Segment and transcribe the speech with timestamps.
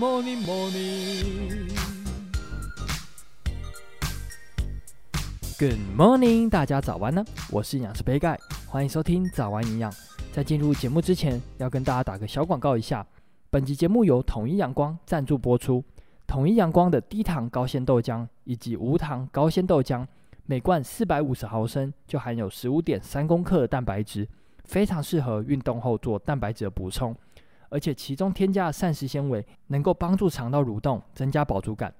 [0.00, 1.68] morning, morning.
[5.58, 7.22] Good morning，大家早安呢！
[7.50, 9.92] 我是营养师杯盖，欢迎收听早安营养。
[10.32, 13.06] 在进入节目之前，要跟大家打个小广告一下。
[13.50, 15.84] 本集节目由统一阳光赞助播出。
[16.26, 20.06] 统一阳光的低糖高纤豆浆以及无糖高纤豆浆，
[20.46, 24.26] 每罐四百五十毫升就含有十五点三公克的蛋白质，
[24.64, 27.14] 非常适合运动后做蛋白质的补充。
[27.70, 31.92] 而且其中添加的膳食纤维能够帮助肠道蠕动，增加饱足感。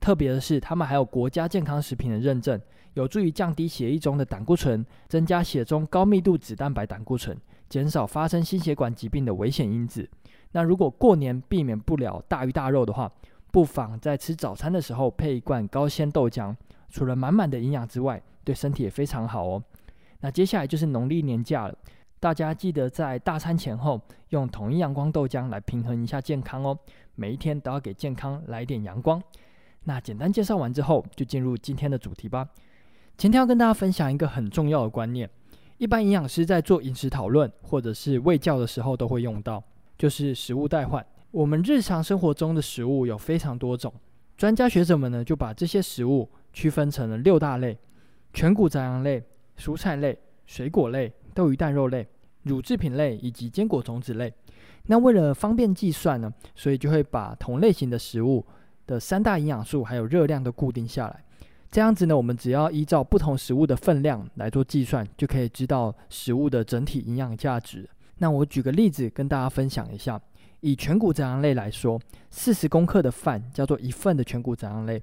[0.00, 2.60] 特别的是，它们还有国家健康食品的认证，
[2.94, 7.36] 有助于降低血液中的胆固醇，增加血中高密度脂蛋白胆固醇，
[7.68, 10.08] 减少发生心血管疾病的危险因子。
[10.52, 13.10] 那如果过年避免不了大鱼大肉的话，
[13.50, 16.54] 不妨在吃早餐的时候配一罐高纤豆浆，
[16.88, 19.62] 除了满满的营养之外，对身体也非常好哦。
[20.20, 21.76] 那接下来就是农历年假了，
[22.20, 24.00] 大家记得在大餐前后
[24.30, 26.76] 用统一阳光豆浆来平衡一下健康哦。
[27.14, 29.22] 每一天都要给健康来点阳光。
[29.84, 32.48] 那简单介绍完之后，就进入今天的主题吧。
[33.16, 35.28] 今天要跟大家分享一个很重要的观念，
[35.76, 39.62] 一般营养师在做饮食讨论或者是喂教的时候都会用到，
[39.96, 41.04] 就是食物代换。
[41.30, 43.92] 我们日常生活中的食物有非常多种，
[44.36, 47.78] 专家学者们呢就把这些食物区分成了六大类：
[48.32, 49.22] 全谷杂粮类、
[49.56, 52.04] 蔬菜类、水果类、豆鱼蛋肉类、
[52.42, 54.34] 乳制品类以及坚果种子类。
[54.86, 58.44] 那为了方便计算呢，所以就会把同类型的食物
[58.88, 61.24] 的三大营养素还有热量都固定下来，
[61.70, 67.88] 这样子呢，我们只要依照不同食物的分量来做计算，就可以知道食物的整体营养价值。
[68.16, 70.20] 那我举个例子跟大家分享一下，
[70.58, 72.00] 以全谷杂粮类来说，
[72.32, 75.00] 四十公克的饭叫做一份的全谷杂粮类，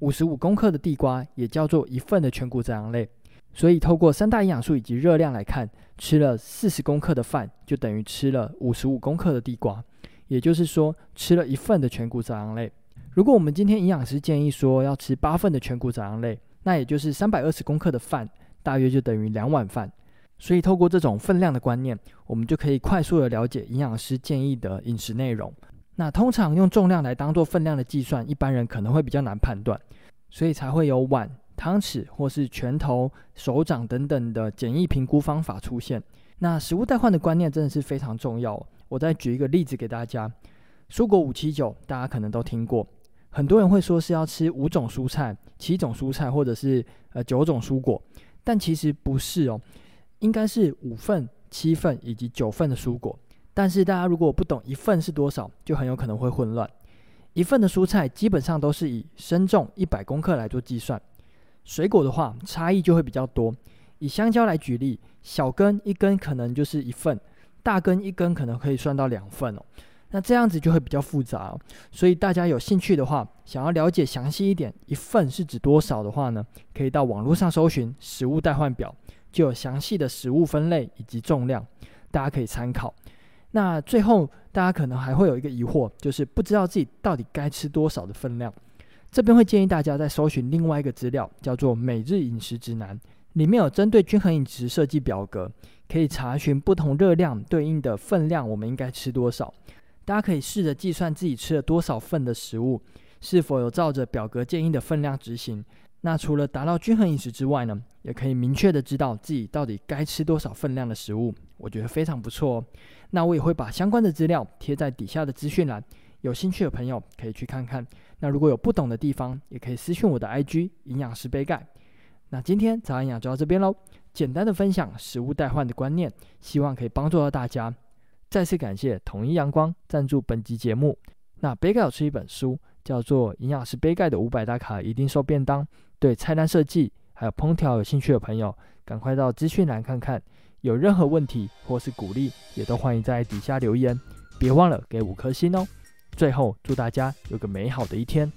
[0.00, 3.08] 五十五公克的地瓜也叫做一份的全谷杂粮类。
[3.52, 9.82] 所以透过三大营养素以及热量来看，吃了四十公克的饭就等于吃了五十五公克的地瓜，
[10.28, 12.70] 也就是说吃了一份的全谷杂粮类。
[13.12, 18.28] 如果我们今天营养师建议说要吃八份的全谷杂粮类，那也就是三百二十公克的饭，
[18.62, 19.90] 大约就等于两碗饭。
[20.38, 25.52] 所以透过这种分量的观念，我们就可以快速的了解营养师建议的饮食内容。
[25.96, 29.80] 那通常用重量来当做分量的计算，一般人可能会比较难判断，
[30.30, 36.00] 所以才会有碗、汤匙或是拳头、手掌等等的简易评估方法出现。
[36.38, 38.64] 那食物代换的观念真的是非常重要。
[38.88, 40.30] 我再举一个例子给大家：
[40.88, 42.86] 蔬果五七九，大家可能都听过。
[43.30, 48.00] 很多人会说是要吃五种蔬菜、七种蔬菜，或者是呃九种蔬果，
[48.44, 49.60] 但其实不是哦，
[50.20, 53.18] 应该是五份、七份以及九份的蔬果。
[53.52, 56.70] 但是大家如果不懂一份是多少，就很有可能会混乱。
[57.34, 61.00] 一份的蔬菜基本上都是以身重一百公克来做计算，
[61.68, 63.54] 水果的话差异就会比较多。
[63.98, 67.20] 以香蕉来举例，小根一根可能就是一份，
[67.62, 69.62] 大根一根可能可以算到两份哦。
[70.12, 71.60] 那这样子就会比较复杂哦，
[71.92, 76.42] 所以大家有兴趣的话，想要了解详细一点，一份是指多少的话呢，
[76.72, 78.94] 可以到网络上搜寻食物代换表，
[79.30, 81.62] 就有详细的食物分类以及重量，
[82.10, 82.94] 大家可以参考。
[83.50, 88.50] 那最后大家可能还会有一个疑惑，就是不知道自己到底该吃多少的分量，
[89.10, 92.98] 这边会建议大家再搜寻另外一个资料，叫做每日饮食指南，
[93.32, 95.50] 里面有针对均衡饮食设计表格，
[95.88, 99.52] 可以查询不同热量对应的分量，我们应该吃多少。
[100.04, 102.80] 大家可以试着计算自己吃了多少份的食物，
[103.20, 105.64] 是否有照着表格建议的分量执行。
[106.02, 111.34] 那除了达到均衡饮食之外呢，也可以明确的知道自己到底该吃多少分量的食物。
[111.56, 112.64] 我觉得非常不错哦。
[113.10, 115.82] 那我也会把相关的资料贴在底下的资讯栏，
[116.20, 117.86] 有兴趣的朋友可以去看看。
[118.18, 121.66] 那如果有不懂的地方，也可以私讯我的 IG 营养师杯盖。
[122.30, 123.74] 那今天早安养就到这边喽，
[124.12, 127.74] 简单的分享食物代换的观念，希望可以帮助到大家。
[128.28, 130.98] 再次感谢统一阳光赞助本集节目。
[131.36, 135.62] 那杯盖有出一本书，叫做《营养师杯盖的五百大卡一定瘦便当》。
[135.98, 138.54] 对菜单设计还有烹调有兴趣的朋友，
[138.84, 140.20] 赶快到资讯栏看看。
[140.60, 143.98] 有任何问题或是鼓励，也都欢迎在底下留言。
[144.38, 145.66] 别忘了给五颗星哦。
[146.18, 148.28] 最后，祝大家有个美好的一天。